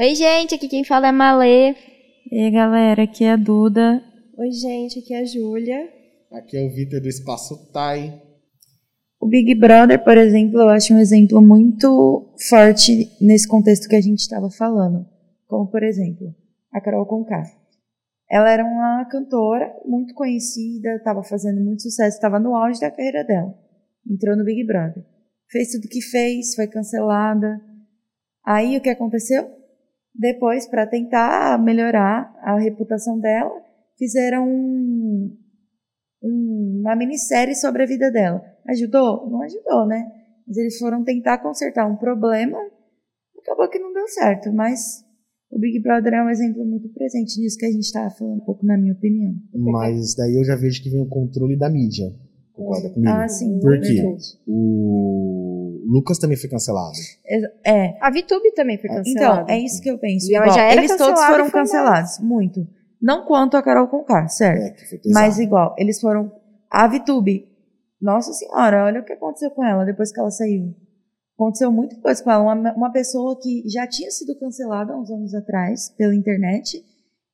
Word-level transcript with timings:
Oi, 0.00 0.14
gente, 0.14 0.54
aqui 0.54 0.66
quem 0.66 0.82
fala 0.82 1.08
é 1.08 1.12
Malê. 1.12 1.74
E 2.32 2.40
aí, 2.40 2.50
galera, 2.50 3.02
aqui 3.02 3.22
é 3.22 3.32
a 3.32 3.36
Duda. 3.36 4.02
Oi, 4.38 4.50
gente, 4.50 4.98
aqui 4.98 5.12
é 5.12 5.20
a 5.20 5.24
Júlia. 5.26 5.90
Aqui 6.32 6.56
é 6.56 6.62
o 6.62 6.70
Vitor 6.70 7.02
do 7.02 7.06
Espaço 7.06 7.70
Tai. 7.70 8.18
O 9.20 9.28
Big 9.28 9.54
Brother, 9.56 10.02
por 10.02 10.16
exemplo, 10.16 10.58
eu 10.58 10.70
acho 10.70 10.94
um 10.94 10.98
exemplo 10.98 11.42
muito 11.42 12.34
forte 12.48 13.10
nesse 13.20 13.46
contexto 13.46 13.90
que 13.90 13.94
a 13.94 14.00
gente 14.00 14.20
estava 14.20 14.50
falando. 14.50 15.04
Como, 15.46 15.70
por 15.70 15.82
exemplo, 15.82 16.34
a 16.72 16.80
Carol 16.80 17.04
Conká. 17.04 17.42
Ela 18.30 18.50
era 18.50 18.64
uma 18.64 19.04
cantora 19.04 19.70
muito 19.84 20.14
conhecida, 20.14 20.96
estava 20.96 21.22
fazendo 21.22 21.60
muito 21.60 21.82
sucesso, 21.82 22.16
estava 22.16 22.40
no 22.40 22.56
auge 22.56 22.80
da 22.80 22.90
carreira 22.90 23.22
dela. 23.22 23.54
Entrou 24.10 24.34
no 24.34 24.46
Big 24.46 24.64
Brother. 24.64 25.04
Fez 25.50 25.72
tudo 25.72 25.90
que 25.90 26.00
fez, 26.00 26.54
foi 26.54 26.68
cancelada. 26.68 27.60
Aí 28.42 28.78
o 28.78 28.80
que 28.80 28.88
aconteceu? 28.88 29.59
Depois, 30.14 30.66
para 30.66 30.86
tentar 30.86 31.62
melhorar 31.62 32.34
a 32.42 32.58
reputação 32.58 33.18
dela, 33.18 33.52
fizeram 33.96 34.48
um, 34.48 35.36
um, 36.22 36.80
uma 36.80 36.96
minissérie 36.96 37.54
sobre 37.54 37.82
a 37.82 37.86
vida 37.86 38.10
dela. 38.10 38.42
Ajudou? 38.68 39.28
Não 39.30 39.42
ajudou, 39.42 39.86
né? 39.86 40.10
Mas 40.46 40.56
eles 40.56 40.78
foram 40.78 41.04
tentar 41.04 41.38
consertar 41.38 41.86
um 41.86 41.96
problema, 41.96 42.58
acabou 43.38 43.68
que 43.68 43.78
não 43.78 43.92
deu 43.92 44.06
certo, 44.08 44.52
mas 44.52 45.04
o 45.50 45.58
Big 45.58 45.80
Brother 45.80 46.14
é 46.14 46.22
um 46.22 46.30
exemplo 46.30 46.64
muito 46.64 46.88
presente 46.90 47.40
nisso 47.40 47.56
que 47.58 47.66
a 47.66 47.70
gente 47.70 47.84
estava 47.84 48.10
falando 48.10 48.36
um 48.40 48.44
pouco, 48.44 48.64
na 48.64 48.76
minha 48.76 48.92
opinião. 48.92 49.34
Mas 49.54 50.14
daí 50.14 50.34
eu 50.34 50.44
já 50.44 50.56
vejo 50.56 50.82
que 50.82 50.90
vem 50.90 51.02
o 51.02 51.08
controle 51.08 51.56
da 51.56 51.68
mídia. 51.70 52.06
Concorda 52.52 52.90
comigo? 52.90 53.12
Ah, 53.12 53.28
sim. 53.28 53.58
Por 53.60 53.80
quê? 53.80 53.94
verdade. 53.94 54.24
O 55.86 55.92
Lucas 55.92 56.18
também 56.18 56.36
foi 56.36 56.48
cancelado. 56.50 56.96
É. 57.64 57.96
A 58.00 58.10
VTube 58.10 58.52
também 58.54 58.78
foi 58.78 58.90
Então, 58.90 59.02
cancelada. 59.04 59.52
é 59.52 59.58
isso 59.58 59.80
que 59.82 59.90
eu 59.90 59.98
penso. 59.98 60.30
E 60.30 60.34
ela 60.34 60.46
Igual, 60.46 60.58
já 60.58 60.64
era 60.64 60.80
eles 60.80 60.96
todos 60.96 61.20
foram 61.24 61.44
foi 61.44 61.60
cancelados, 61.60 62.18
muito. 62.20 62.66
Não 63.00 63.24
quanto 63.24 63.56
a 63.56 63.62
Carol 63.62 63.88
Conká, 63.88 64.28
certo? 64.28 64.62
É, 64.62 64.70
que 64.70 64.88
foi 64.88 64.98
pesado. 64.98 65.14
Mas 65.26 65.38
igual, 65.38 65.74
eles 65.78 66.00
foram. 66.00 66.30
A 66.70 66.86
Vitube, 66.86 67.48
nossa 68.00 68.32
senhora, 68.32 68.84
olha 68.84 69.00
o 69.00 69.04
que 69.04 69.12
aconteceu 69.12 69.50
com 69.50 69.64
ela 69.64 69.84
depois 69.84 70.12
que 70.12 70.20
ela 70.20 70.30
saiu. 70.30 70.74
Aconteceu 71.34 71.72
muita 71.72 71.96
coisa 72.00 72.22
com 72.22 72.30
ela. 72.30 72.42
Uma, 72.42 72.74
uma 72.74 72.92
pessoa 72.92 73.38
que 73.40 73.62
já 73.68 73.86
tinha 73.86 74.10
sido 74.10 74.38
cancelada 74.38 74.92
há 74.92 75.00
uns 75.00 75.10
anos 75.10 75.34
atrás 75.34 75.88
pela 75.96 76.14
internet 76.14 76.82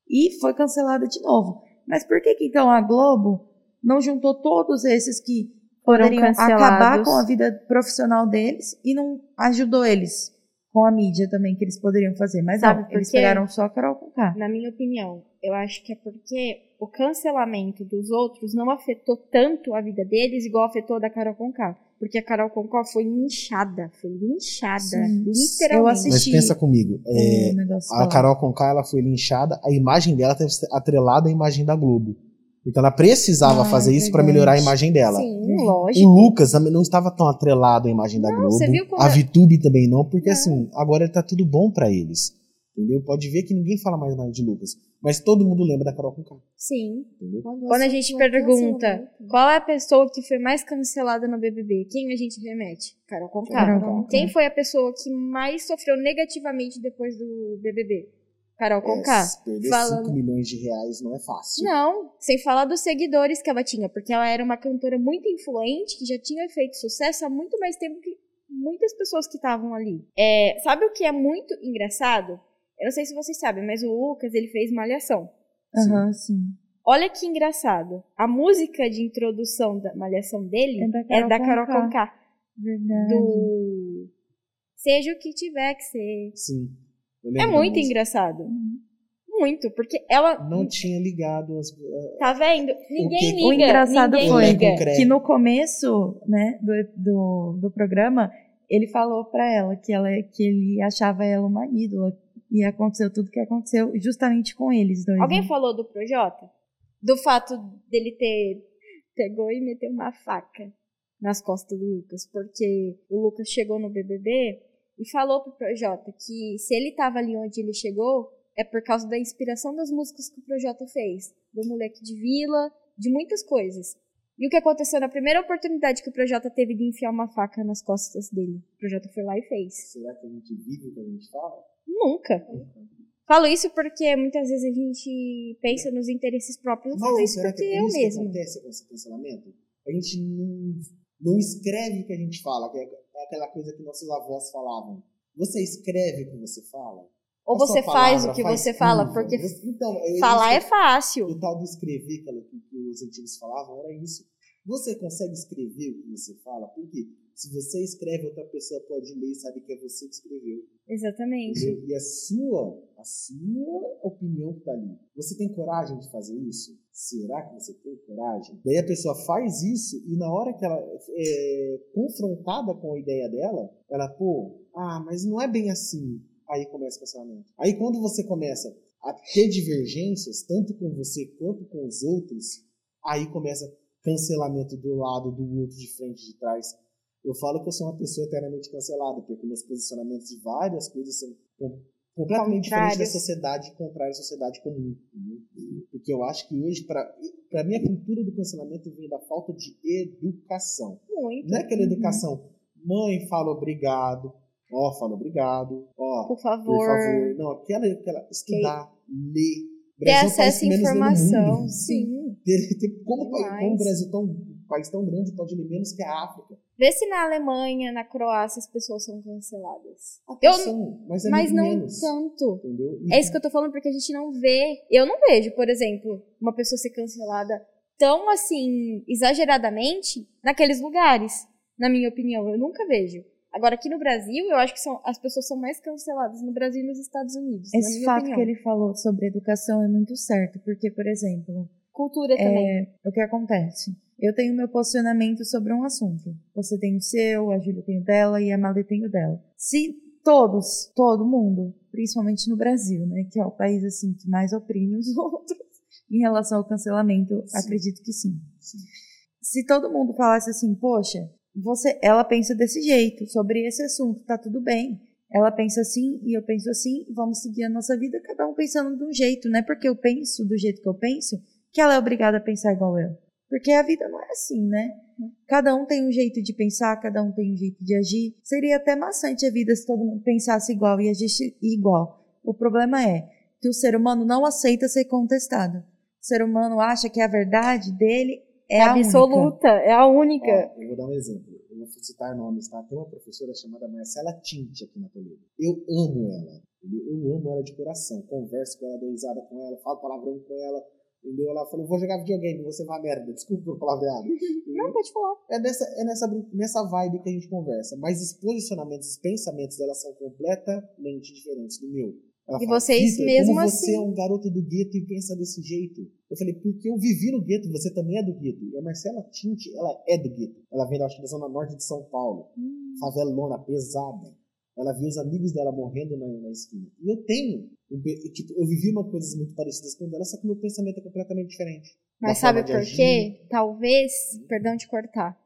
e 0.08 0.38
foi 0.40 0.54
cancelada 0.54 1.06
de 1.08 1.20
novo. 1.20 1.62
Mas 1.88 2.04
por 2.04 2.20
que, 2.22 2.34
que 2.36 2.46
então 2.46 2.70
a 2.70 2.80
Globo 2.80 3.48
não 3.82 4.00
juntou 4.00 4.40
todos 4.40 4.84
esses 4.84 5.20
que 5.20 5.50
Foram 5.86 6.04
poderiam 6.04 6.26
cancelados. 6.26 6.62
acabar 6.62 7.02
com 7.02 7.10
a 7.12 7.24
vida 7.24 7.64
profissional 7.66 8.28
deles 8.28 8.78
e 8.84 8.92
não 8.92 9.20
ajudou 9.38 9.86
eles 9.86 10.36
com 10.76 10.84
a 10.84 10.90
mídia 10.90 11.26
também 11.30 11.56
que 11.56 11.64
eles 11.64 11.80
poderiam 11.80 12.14
fazer? 12.16 12.42
Mas 12.42 12.60
Sabe 12.60 12.82
não, 12.82 12.90
eles 12.90 13.10
pegaram 13.10 13.48
só 13.48 13.62
a 13.62 13.70
Carol 13.70 13.94
Conká. 13.94 14.34
Na 14.36 14.46
minha 14.46 14.68
opinião, 14.68 15.22
eu 15.42 15.54
acho 15.54 15.82
que 15.82 15.94
é 15.94 15.96
porque 15.96 16.58
o 16.78 16.86
cancelamento 16.86 17.82
dos 17.82 18.10
outros 18.10 18.54
não 18.54 18.70
afetou 18.70 19.16
tanto 19.16 19.74
a 19.74 19.80
vida 19.80 20.04
deles 20.04 20.44
igual 20.44 20.66
afetou 20.66 20.96
a 20.96 20.98
da 20.98 21.08
Carol 21.08 21.34
Conká. 21.34 21.74
Porque 21.98 22.18
a 22.18 22.22
Carol 22.22 22.50
Conká 22.50 22.84
foi 22.84 23.04
linchada, 23.04 23.90
foi 24.02 24.10
linchada, 24.10 24.80
Sim. 24.80 25.24
literalmente. 25.24 25.72
Eu 25.72 25.82
Mas 25.84 25.98
assisti 26.06 26.30
pensa 26.30 26.54
comigo. 26.54 27.00
é, 27.06 27.52
a. 27.92 28.06
Carol 28.08 28.36
Conká 28.36 28.68
ela 28.68 28.84
foi 28.84 29.00
linchada, 29.00 29.58
a 29.64 29.72
imagem 29.72 30.14
dela 30.14 30.34
teve 30.34 30.50
atrelada 30.72 31.30
à 31.30 31.32
imagem 31.32 31.64
da 31.64 31.74
Globo. 31.74 32.14
Então 32.66 32.80
ela 32.82 32.90
precisava 32.90 33.62
Ah, 33.62 33.64
fazer 33.64 33.94
isso 33.94 34.10
para 34.10 34.24
melhorar 34.24 34.52
a 34.52 34.58
imagem 34.58 34.90
dela. 34.92 35.18
Sim, 35.20 35.40
O 35.54 35.62
lógico. 35.62 36.06
Lucas 36.08 36.50
também 36.50 36.72
não 36.72 36.82
estava 36.82 37.10
tão 37.12 37.28
atrelado 37.28 37.86
à 37.86 37.90
imagem 37.90 38.20
da 38.20 38.28
Não, 38.28 38.36
Globo. 38.38 38.52
você 38.52 38.66
viu 38.68 38.86
como 38.86 39.00
a 39.00 39.06
é- 39.06 39.10
Vitube 39.10 39.60
também 39.60 39.88
não, 39.88 40.04
porque 40.04 40.28
Não. 40.28 40.32
assim, 40.36 40.68
agora 40.74 41.08
tá 41.10 41.22
tudo 41.22 41.44
bom 41.46 41.70
pra 41.70 41.88
eles. 41.90 42.34
Entendeu? 42.76 43.00
Pode 43.02 43.30
ver 43.30 43.42
que 43.44 43.54
ninguém 43.54 43.78
fala 43.78 43.96
mais 43.96 44.14
mais 44.16 44.32
de 44.32 44.42
Lucas. 44.44 44.76
Mas 45.02 45.18
todo 45.20 45.46
mundo 45.46 45.62
lembra 45.62 45.84
da 45.84 45.94
Carol 45.94 46.12
Conká. 46.12 46.34
Sim. 46.56 47.06
Entendeu? 47.20 47.40
Quando 47.42 47.80
a 47.82 47.88
gente 47.88 48.14
pergunta 48.16 49.08
qual 49.30 49.48
é 49.48 49.56
a 49.56 49.60
pessoa 49.62 50.10
que 50.12 50.20
foi 50.22 50.38
mais 50.38 50.62
cancelada 50.62 51.26
no 51.26 51.38
BBB, 51.38 51.86
quem 51.90 52.12
a 52.12 52.16
gente 52.16 52.38
remete? 52.42 52.94
Carol 53.06 53.28
Conká. 53.30 53.54
Carol 53.54 53.80
Conká. 53.80 54.08
Quem 54.10 54.28
foi 54.28 54.44
a 54.44 54.50
pessoa 54.50 54.92
que 54.92 55.08
mais 55.10 55.66
sofreu 55.66 55.96
negativamente 55.96 56.78
depois 56.82 57.16
do 57.16 57.58
BBB? 57.62 58.08
Carol 58.58 58.80
Conká. 58.82 59.22
É, 59.24 59.44
perder 59.44 59.68
Falando- 59.68 60.06
5 60.06 60.12
milhões 60.14 60.48
de 60.48 60.56
reais 60.62 61.02
não 61.02 61.14
é 61.14 61.18
fácil. 61.20 61.64
Não, 61.64 62.12
sem 62.18 62.38
falar 62.42 62.64
dos 62.64 62.80
seguidores 62.80 63.42
que 63.42 63.50
ela 63.50 63.62
tinha, 63.62 63.88
porque 63.88 64.12
ela 64.12 64.28
era 64.28 64.42
uma 64.42 64.56
cantora 64.56 64.98
muito 64.98 65.28
influente, 65.28 65.98
que 65.98 66.06
já 66.06 66.18
tinha 66.18 66.48
feito 66.48 66.76
sucesso 66.76 67.24
há 67.26 67.30
muito 67.30 67.58
mais 67.58 67.76
tempo 67.76 68.00
que 68.00 68.16
muitas 68.48 68.94
pessoas 68.96 69.26
que 69.26 69.36
estavam 69.36 69.74
ali. 69.74 70.06
É, 70.18 70.58
sabe 70.62 70.84
o 70.86 70.92
que 70.92 71.04
é 71.04 71.12
muito 71.12 71.54
engraçado? 71.62 72.40
Eu 72.78 72.84
não 72.84 72.90
sei 72.92 73.04
se 73.04 73.14
vocês 73.14 73.38
sabem, 73.38 73.66
mas 73.66 73.82
o 73.82 73.90
Lucas, 73.92 74.32
ele 74.34 74.48
fez 74.48 74.72
Malhação. 74.72 75.28
Aham, 75.74 76.12
sim. 76.12 76.38
Olha 76.86 77.10
que 77.10 77.26
engraçado. 77.26 78.02
A 78.16 78.28
música 78.28 78.88
de 78.88 79.02
introdução 79.02 79.78
da 79.80 79.94
Malhação 79.96 80.46
dele 80.46 80.84
É 80.84 80.88
da 80.88 81.00
é 81.00 81.04
Carol 81.04 81.28
da 81.28 81.38
Carol 81.40 81.66
Conká. 81.66 81.82
Conká. 82.06 82.14
Verdade. 82.56 83.08
Do 83.14 84.08
Seja 84.76 85.12
o 85.12 85.18
que 85.18 85.30
tiver 85.30 85.74
que 85.74 85.82
ser. 85.82 86.32
Sim. 86.34 86.68
É 87.34 87.46
muito 87.46 87.78
engraçado. 87.78 88.46
Muito, 89.28 89.70
porque 89.72 90.04
ela... 90.08 90.38
Não 90.48 90.66
tinha 90.66 90.98
ligado 90.98 91.58
as. 91.58 91.70
Tá 92.18 92.32
vendo? 92.32 92.72
Ninguém 92.88 93.18
que- 93.18 93.32
liga. 93.32 93.46
O 93.46 93.52
engraçado 93.52 94.12
ninguém 94.12 94.30
foi 94.30 94.44
liga. 94.46 94.96
que 94.96 95.04
no 95.04 95.20
começo, 95.20 96.18
né, 96.26 96.58
do, 96.62 96.72
do, 96.96 97.58
do 97.60 97.70
programa, 97.70 98.32
ele 98.68 98.86
falou 98.88 99.26
pra 99.26 99.46
ela 99.52 99.76
que 99.76 99.92
ela 99.92 100.08
que 100.32 100.42
ele 100.42 100.82
achava 100.82 101.24
ela 101.24 101.46
uma 101.46 101.66
ídola 101.66 102.16
e 102.50 102.64
aconteceu 102.64 103.12
tudo 103.12 103.30
que 103.30 103.40
aconteceu 103.40 103.92
justamente 104.00 104.54
com 104.54 104.72
eles 104.72 105.04
dois. 105.04 105.20
Alguém 105.20 105.42
né? 105.42 105.46
falou 105.46 105.76
do 105.76 105.84
Projota? 105.84 106.50
Do 107.02 107.16
fato 107.18 107.54
dele 107.90 108.12
ter 108.12 108.62
pegou 109.14 109.50
e 109.50 109.60
meteu 109.60 109.90
uma 109.90 110.12
faca 110.12 110.72
nas 111.20 111.40
costas 111.40 111.78
do 111.78 111.84
Lucas, 111.84 112.28
porque 112.30 112.98
o 113.08 113.22
Lucas 113.22 113.48
chegou 113.48 113.78
no 113.78 113.88
BBB 113.88 114.60
e 114.98 115.08
falou 115.10 115.42
pro 115.42 115.52
Projota 115.52 116.12
que 116.12 116.58
se 116.58 116.74
ele 116.74 116.92
tava 116.92 117.18
ali 117.18 117.36
onde 117.36 117.60
ele 117.60 117.74
chegou 117.74 118.30
é 118.56 118.64
por 118.64 118.82
causa 118.82 119.06
da 119.06 119.18
inspiração 119.18 119.74
das 119.76 119.90
músicas 119.90 120.30
que 120.30 120.40
o 120.40 120.44
Projota 120.44 120.86
fez, 120.86 121.34
do 121.52 121.66
moleque 121.68 122.02
de 122.02 122.14
vila, 122.14 122.72
de 122.96 123.10
muitas 123.10 123.42
coisas. 123.42 123.94
E 124.38 124.46
o 124.46 124.50
que 124.50 124.56
aconteceu 124.56 125.00
na 125.00 125.08
primeira 125.08 125.40
oportunidade 125.40 126.02
que 126.02 126.10
o 126.10 126.12
Projota 126.12 126.50
teve 126.50 126.74
de 126.74 126.88
enfiar 126.88 127.10
uma 127.10 127.28
faca 127.28 127.64
nas 127.64 127.82
costas 127.82 128.30
dele? 128.30 128.62
O 128.76 128.78
Projota 128.78 129.08
foi 129.14 129.22
lá 129.22 129.38
e 129.38 129.42
fez. 129.42 129.92
Será 129.92 130.14
que 130.14 130.26
a 130.26 130.30
gente 130.30 130.54
vive 130.54 130.88
o 130.88 130.94
que 130.94 131.00
a 131.00 131.04
gente 131.04 131.30
fala? 131.30 131.64
Nunca. 131.86 132.46
Falo 133.26 133.46
isso 133.46 133.70
porque 133.70 134.14
muitas 134.14 134.48
vezes 134.48 134.64
a 134.64 134.74
gente 134.74 135.58
pensa 135.60 135.90
nos 135.90 136.08
interesses 136.08 136.56
próprios. 136.56 136.94
Eu 136.94 137.00
falo 137.00 137.18
isso 137.20 137.34
será 137.34 137.52
que 137.52 137.62
porque 137.62 137.74
é 137.74 137.80
eu 137.80 137.86
isso 137.86 137.96
que 137.96 138.02
mesma. 138.04 138.22
acontece 138.22 138.62
com 138.62 138.68
esse 138.68 138.88
cancelamento? 138.88 139.54
A 139.86 139.90
gente 139.90 140.20
não, 140.20 140.74
não 141.20 141.38
escreve 141.38 142.00
o 142.00 142.06
que 142.06 142.12
a 142.12 142.16
gente 142.16 142.42
fala, 142.42 142.70
que 142.70 142.78
é 142.78 142.86
aquela 143.24 143.48
coisa 143.48 143.72
que 143.72 143.82
nossos 143.82 144.08
avós 144.10 144.50
falavam. 144.50 145.02
Você 145.36 145.62
escreve 145.62 146.24
o 146.24 146.30
que 146.32 146.36
você 146.38 146.62
fala? 146.62 147.06
Ou 147.44 147.56
você 147.58 147.82
faz 147.82 148.24
o 148.24 148.32
que 148.32 148.42
faz 148.42 148.60
você 148.60 148.74
fala, 148.74 149.04
curva. 149.06 149.20
porque 149.20 149.36
então, 149.36 149.96
é 150.02 150.18
falar 150.18 150.52
é 150.54 150.60
fácil. 150.60 151.26
O 151.26 151.38
tal 151.38 151.56
do 151.58 151.64
escrever 151.64 152.24
que, 152.24 152.60
que- 152.60 152.88
os 152.90 153.02
antigos 153.02 153.36
falavam 153.36 153.78
era 153.80 153.92
isso. 153.94 154.26
Você 154.64 154.96
consegue 154.96 155.32
escrever 155.32 155.90
o 155.90 156.02
que 156.02 156.10
você 156.16 156.34
fala? 156.42 156.66
Porque 156.68 157.08
se 157.36 157.52
você 157.52 157.84
escreve, 157.84 158.28
outra 158.28 158.46
pessoa 158.46 158.80
pode 158.88 159.12
ler 159.14 159.32
e 159.32 159.34
sabe 159.34 159.60
que 159.60 159.70
é 159.70 159.76
você 159.76 160.08
que 160.08 160.14
escreveu. 160.14 160.64
Exatamente. 160.88 161.60
Entendeu? 161.60 161.86
E 161.86 161.94
a 161.94 162.00
sua, 162.00 162.82
a 162.96 163.04
sua 163.04 163.98
opinião 164.02 164.54
que 164.54 164.60
tá 164.60 164.72
ali. 164.72 164.98
Você 165.14 165.36
tem 165.36 165.52
coragem 165.52 165.98
de 165.98 166.10
fazer 166.10 166.34
isso? 166.34 166.74
Será 166.90 167.42
que 167.42 167.60
você 167.60 167.74
tem 167.74 167.94
coragem? 168.06 168.58
Daí 168.64 168.78
a 168.78 168.86
pessoa 168.86 169.14
faz 169.26 169.62
isso 169.62 170.02
e 170.06 170.16
na 170.16 170.32
hora 170.32 170.54
que 170.54 170.64
ela 170.64 170.82
é 171.10 171.80
confrontada 171.92 172.74
com 172.74 172.94
a 172.94 172.98
ideia 172.98 173.28
dela, 173.28 173.70
ela, 173.90 174.08
pô, 174.08 174.58
ah, 174.74 175.02
mas 175.04 175.22
não 175.26 175.38
é 175.38 175.46
bem 175.46 175.70
assim. 175.70 176.22
Aí 176.48 176.64
começa 176.64 176.96
o 176.96 177.00
cancelamento. 177.00 177.52
Aí 177.58 177.76
quando 177.76 178.00
você 178.00 178.24
começa 178.24 178.74
a 179.02 179.12
ter 179.12 179.50
divergências, 179.50 180.42
tanto 180.44 180.72
com 180.72 180.90
você 180.94 181.26
quanto 181.38 181.66
com 181.66 181.86
os 181.86 182.02
outros, 182.02 182.64
aí 183.04 183.30
começa 183.30 183.70
cancelamento 184.02 184.76
do 184.76 184.94
lado, 184.94 185.32
do 185.32 185.60
outro, 185.60 185.76
de 185.76 185.92
frente, 185.96 186.24
de 186.24 186.38
trás. 186.38 186.74
Eu 187.26 187.34
falo 187.34 187.60
que 187.62 187.68
eu 187.68 187.72
sou 187.72 187.88
uma 187.88 187.98
pessoa 187.98 188.26
eternamente 188.26 188.70
cancelada, 188.70 189.20
porque 189.22 189.44
meus 189.46 189.62
posicionamentos 189.62 190.28
de 190.28 190.38
várias 190.42 190.88
coisas 190.88 191.18
são 191.18 191.28
com- 191.58 191.80
completamente 192.14 192.64
diferentes 192.64 192.98
da 192.98 193.06
sociedade, 193.06 193.72
contrários 193.76 194.18
à 194.18 194.22
sociedade 194.22 194.62
comum. 194.62 194.94
Porque 195.90 196.12
eu 196.12 196.22
acho 196.22 196.48
que 196.48 196.62
hoje, 196.62 196.84
para 196.84 197.64
mim, 197.64 197.74
a 197.74 197.82
cultura 197.86 198.22
do 198.24 198.32
cancelamento 198.34 198.90
vem 198.94 199.08
da 199.08 199.18
falta 199.20 199.52
de 199.52 199.76
educação. 199.84 201.00
Muito. 201.10 201.48
Não 201.48 201.58
é 201.58 201.62
aquela 201.62 201.82
educação, 201.82 202.44
mãe 202.84 203.26
fala 203.28 203.50
obrigado, 203.50 204.32
ó, 204.72 204.92
fala 204.98 205.14
obrigado, 205.14 205.86
ó, 205.98 206.28
Por 206.28 206.40
favor. 206.40 206.64
por 206.76 206.86
favor. 206.86 207.34
Não, 207.36 207.50
aquela, 207.50 207.86
aquela 207.86 208.28
estudar, 208.30 208.92
ler. 209.08 209.76
O 209.96 210.04
Ter 210.04 210.10
é 210.10 210.20
acesso 210.20 210.60
que 210.60 210.72
à 210.72 210.76
informação. 210.76 211.68
Sim. 211.68 212.36
Ter- 212.44 212.78
ter- 212.78 213.02
como, 213.04 213.30
como 213.30 213.74
o 213.74 213.78
Brasil 213.78 214.06
é 214.06 214.10
tão, 214.10 214.26
um 214.66 214.68
país 214.68 214.90
tão 214.90 215.04
grande 215.04 215.32
pode 215.32 215.54
ler 215.54 215.64
menos 215.68 215.92
que 215.92 216.02
a 216.02 216.24
África? 216.24 216.58
Vê 216.78 216.90
se 216.92 217.06
na 217.06 217.24
Alemanha, 217.24 217.92
na 217.92 218.04
Croácia, 218.04 218.58
as 218.58 218.66
pessoas 218.66 219.04
são 219.04 219.22
canceladas. 219.22 220.20
Até 220.28 220.48
Eu- 220.48 220.52
são, 220.54 221.04
mas 221.08 221.24
é 221.24 221.30
Mas 221.30 221.52
não 221.52 221.62
menos, 221.64 222.00
tanto. 222.00 222.60
Entendeu? 222.64 222.98
E- 223.02 223.14
É 223.14 223.20
isso 223.20 223.30
que 223.30 223.36
eu 223.36 223.42
tô 223.42 223.50
falando, 223.50 223.70
porque 223.72 223.88
a 223.88 223.92
gente 223.92 224.12
não 224.12 224.32
vê. 224.32 224.82
Eu 224.90 225.06
não 225.06 225.18
vejo, 225.20 225.52
por 225.54 225.68
exemplo, 225.68 226.22
uma 226.40 226.52
pessoa 226.54 226.78
ser 226.78 226.90
cancelada 226.90 227.64
tão 227.98 228.28
assim, 228.28 229.02
exageradamente, 229.08 230.28
naqueles 230.44 230.80
lugares. 230.80 231.46
Na 231.78 231.88
minha 231.88 232.08
opinião, 232.08 232.48
eu 232.48 232.58
nunca 232.58 232.86
vejo. 232.86 233.24
Agora, 233.52 233.74
aqui 233.74 233.88
no 233.88 233.98
Brasil, 233.98 234.44
eu 234.50 234.56
acho 234.56 234.74
que 234.74 234.80
são, 234.80 235.00
as 235.04 235.18
pessoas 235.18 235.46
são 235.46 235.56
mais 235.56 235.80
canceladas 235.80 236.42
no 236.42 236.52
Brasil 236.52 236.82
e 236.82 236.86
nos 236.86 236.98
Estados 236.98 237.34
Unidos. 237.36 237.70
na 237.72 237.78
Esse 237.78 237.94
minha 238.00 238.04
fato 238.04 238.20
opinião. 238.24 238.36
que 238.36 238.42
ele 238.50 238.54
falou 238.62 238.94
sobre 238.94 239.28
educação 239.28 239.82
é 239.82 239.88
muito 239.88 240.14
certo, 240.16 240.58
porque, 240.64 240.90
por 240.90 241.06
exemplo, 241.06 241.66
Cultura 241.92 242.36
também. 242.36 242.80
é, 242.80 242.88
o 243.08 243.10
que 243.10 243.20
acontece? 243.20 243.96
Eu 244.18 244.34
tenho 244.34 244.54
meu 244.54 244.68
posicionamento 244.68 245.44
sobre 245.44 245.72
um 245.72 245.84
assunto. 245.84 246.34
Você 246.54 246.78
tem 246.78 246.96
o 246.96 247.00
seu, 247.00 247.50
a 247.50 247.58
Júlia 247.58 247.82
tem 247.82 248.00
o 248.00 248.04
dela 248.04 248.40
e 248.40 248.50
a 248.50 248.58
Malê 248.58 248.82
tem 248.82 249.04
o 249.04 249.10
dela. 249.10 249.42
Se 249.56 249.94
todos, 250.24 250.90
todo 250.94 251.26
mundo, 251.26 251.74
principalmente 251.90 252.48
no 252.48 252.56
Brasil, 252.56 253.06
né, 253.06 253.28
que 253.30 253.38
é 253.38 253.44
o 253.44 253.50
país 253.50 253.84
assim 253.84 254.14
que 254.14 254.28
mais 254.28 254.52
oprime 254.52 254.96
os 254.96 255.06
outros 255.16 255.58
em 256.10 256.18
relação 256.18 256.58
ao 256.58 256.68
cancelamento, 256.68 257.42
Sim. 257.46 257.58
acredito 257.58 258.02
que 258.02 258.12
sim. 258.12 258.40
Sim. 258.60 258.78
Se 259.42 259.64
todo 259.66 259.92
mundo 259.92 260.14
falasse 260.14 260.50
assim, 260.50 260.74
poxa, 260.74 261.30
você, 261.54 261.98
ela 262.02 262.24
pensa 262.24 262.54
desse 262.54 262.80
jeito 262.82 263.26
sobre 263.26 263.66
esse 263.66 263.82
assunto, 263.82 264.24
tá 264.24 264.36
tudo 264.36 264.60
bem. 264.60 265.00
Ela 265.32 265.50
pensa 265.50 265.80
assim 265.80 266.20
e 266.22 266.36
eu 266.36 266.42
penso 266.42 266.70
assim, 266.70 267.04
vamos 267.14 267.40
seguir 267.40 267.64
a 267.64 267.70
nossa 267.70 267.96
vida, 267.98 268.20
cada 268.22 268.46
um 268.46 268.54
pensando 268.54 268.96
de 268.96 269.04
um 269.04 269.12
jeito, 269.12 269.48
não 269.48 269.58
é 269.58 269.62
porque 269.62 269.88
eu 269.88 269.96
penso 269.96 270.44
do 270.44 270.56
jeito 270.56 270.80
que 270.80 270.88
eu 270.88 270.94
penso 270.94 271.36
que 271.72 271.80
ela 271.80 271.94
é 271.94 271.98
obrigada 271.98 272.38
a 272.38 272.40
pensar 272.40 272.72
igual 272.72 272.98
eu. 272.98 273.16
Porque 273.48 273.70
a 273.72 273.82
vida 273.82 274.08
não 274.08 274.20
é 274.20 274.26
assim, 274.30 274.66
né? 274.66 274.90
Cada 275.48 275.74
um 275.74 275.86
tem 275.86 276.06
um 276.06 276.12
jeito 276.12 276.42
de 276.42 276.52
pensar, 276.52 276.96
cada 276.96 277.22
um 277.22 277.32
tem 277.32 277.52
um 277.52 277.56
jeito 277.56 277.82
de 277.82 277.94
agir. 277.96 278.36
Seria 278.42 278.76
até 278.76 278.96
maçante 278.96 279.46
a 279.46 279.50
vida 279.50 279.74
se 279.74 279.86
todo 279.86 280.04
mundo 280.04 280.22
pensasse 280.22 280.72
igual 280.72 281.00
e 281.00 281.08
agisse 281.08 281.56
igual. 281.62 282.24
O 282.44 282.52
problema 282.52 283.02
é 283.02 283.28
que 283.60 283.68
o 283.68 283.72
ser 283.72 283.96
humano 283.96 284.24
não 284.24 284.44
aceita 284.44 284.88
ser 284.88 285.04
contestado. 285.06 285.78
O 285.78 286.26
ser 286.26 286.42
humano 286.42 286.80
acha 286.80 287.08
que 287.08 287.20
a 287.20 287.28
verdade 287.28 287.96
dele 287.96 288.42
é, 288.68 288.82
a 288.82 288.92
única. 288.92 289.06
absoluta, 289.06 289.68
é 289.68 289.92
a 289.92 290.06
única. 290.06 290.72
Ó, 290.76 290.82
eu 290.82 290.88
vou 290.88 290.96
dar 290.96 291.06
um 291.06 291.12
exemplo. 291.12 291.54
Eu 291.70 291.78
vou 291.78 291.86
citar 291.86 292.34
nomes, 292.34 292.68
tá? 292.68 292.82
Tem 292.82 292.98
uma 292.98 293.08
professora 293.08 293.54
chamada 293.54 293.86
Marcela 293.88 294.32
Tinte 294.40 294.84
aqui 294.84 294.98
na 294.98 295.08
Toledo. 295.08 295.38
Eu 295.58 295.84
amo 295.88 296.32
ela. 296.32 296.62
entendeu? 296.82 297.28
Eu 297.28 297.36
amo 297.36 297.50
ela 297.52 297.62
de 297.62 297.74
coração. 297.74 298.22
Converso 298.22 298.78
com 298.78 298.86
ela, 298.86 298.98
dou 298.98 299.10
risada 299.10 299.40
com 299.42 299.62
ela, 299.62 299.76
falo 299.78 300.00
palavrão 300.00 300.38
com 300.40 300.54
ela. 300.54 300.84
Entendeu? 301.26 301.50
Ela 301.50 301.66
falou, 301.66 301.86
vou 301.88 301.98
jogar 301.98 302.18
videogame, 302.18 302.62
você 302.62 302.84
vai 302.84 303.02
merda. 303.02 303.32
Desculpa 303.32 303.64
pelo 303.64 303.78
palavreado. 303.78 304.28
Não, 304.66 304.92
pode 304.92 305.12
falar. 305.12 305.34
É 305.50 305.58
nessa, 305.58 305.84
é 305.84 306.04
nessa, 306.04 306.46
nessa 306.52 306.82
vibe 306.84 307.20
que 307.22 307.28
a 307.28 307.32
gente 307.32 307.48
conversa. 307.48 307.96
Mas 307.96 308.22
os 308.22 308.32
posicionamentos, 308.34 309.08
os 309.08 309.16
pensamentos 309.18 309.76
dela 309.76 309.94
são 309.94 310.12
completamente 310.14 311.34
diferentes 311.34 311.80
do 311.80 311.88
meu. 311.90 312.14
Ela 312.48 312.62
E 312.62 312.66
vocês 312.66 313.10
"Vitor, 313.16 313.26
mesmo 313.26 313.46
como 313.54 313.60
assim- 313.66 313.86
você 313.86 313.94
é 313.96 314.00
um 314.00 314.14
garoto 314.14 314.48
do 314.48 314.62
gueto 314.62 314.96
e 314.96 315.04
pensa 315.04 315.34
desse 315.34 315.60
jeito. 315.62 316.00
Eu 316.30 316.36
falei, 316.36 316.54
porque 316.54 316.88
eu 316.88 316.96
vivi 316.96 317.32
no 317.32 317.42
gueto, 317.42 317.68
você 317.72 317.92
também 317.92 318.18
é 318.18 318.22
do 318.22 318.34
gueto. 318.34 318.64
E 318.64 318.76
a 318.78 318.82
Marcela 318.82 319.20
Tinte, 319.32 319.68
ela 319.76 320.00
é 320.06 320.16
do 320.16 320.30
gueto. 320.32 320.54
Ela 320.72 320.84
vem, 320.86 321.02
acho 321.02 321.16
que 321.16 321.22
da 321.22 321.28
zona 321.28 321.48
norte 321.48 321.74
de 321.74 321.82
São 321.82 322.04
Paulo. 322.04 322.46
Favelona, 323.00 323.58
pesada. 323.58 324.32
Ela 324.78 324.92
viu 324.92 325.08
os 325.08 325.16
amigos 325.18 325.52
dela 325.52 325.72
morrendo 325.72 326.16
na, 326.16 326.26
na 326.26 326.50
esquina. 326.50 326.86
E 327.02 327.10
eu 327.10 327.16
tenho. 327.24 327.70
um 327.90 328.00
pe- 328.00 328.30
tipo, 328.32 328.52
eu 328.60 328.66
vivi 328.66 328.90
uma 328.90 329.08
coisas 329.10 329.34
muito 329.36 329.54
parecidas 329.54 329.94
com 329.94 330.06
ela, 330.14 330.24
só 330.24 330.38
que 330.38 330.46
meu 330.46 330.56
pensamento 330.56 330.98
é 330.98 331.02
completamente 331.02 331.48
diferente. 331.48 331.96
Mas 332.20 332.38
sabe 332.38 332.62
por 332.64 332.82
quê? 332.84 333.40
Talvez, 333.48 334.12
perdão 334.48 334.76
de 334.76 334.86
cortar, 334.88 335.38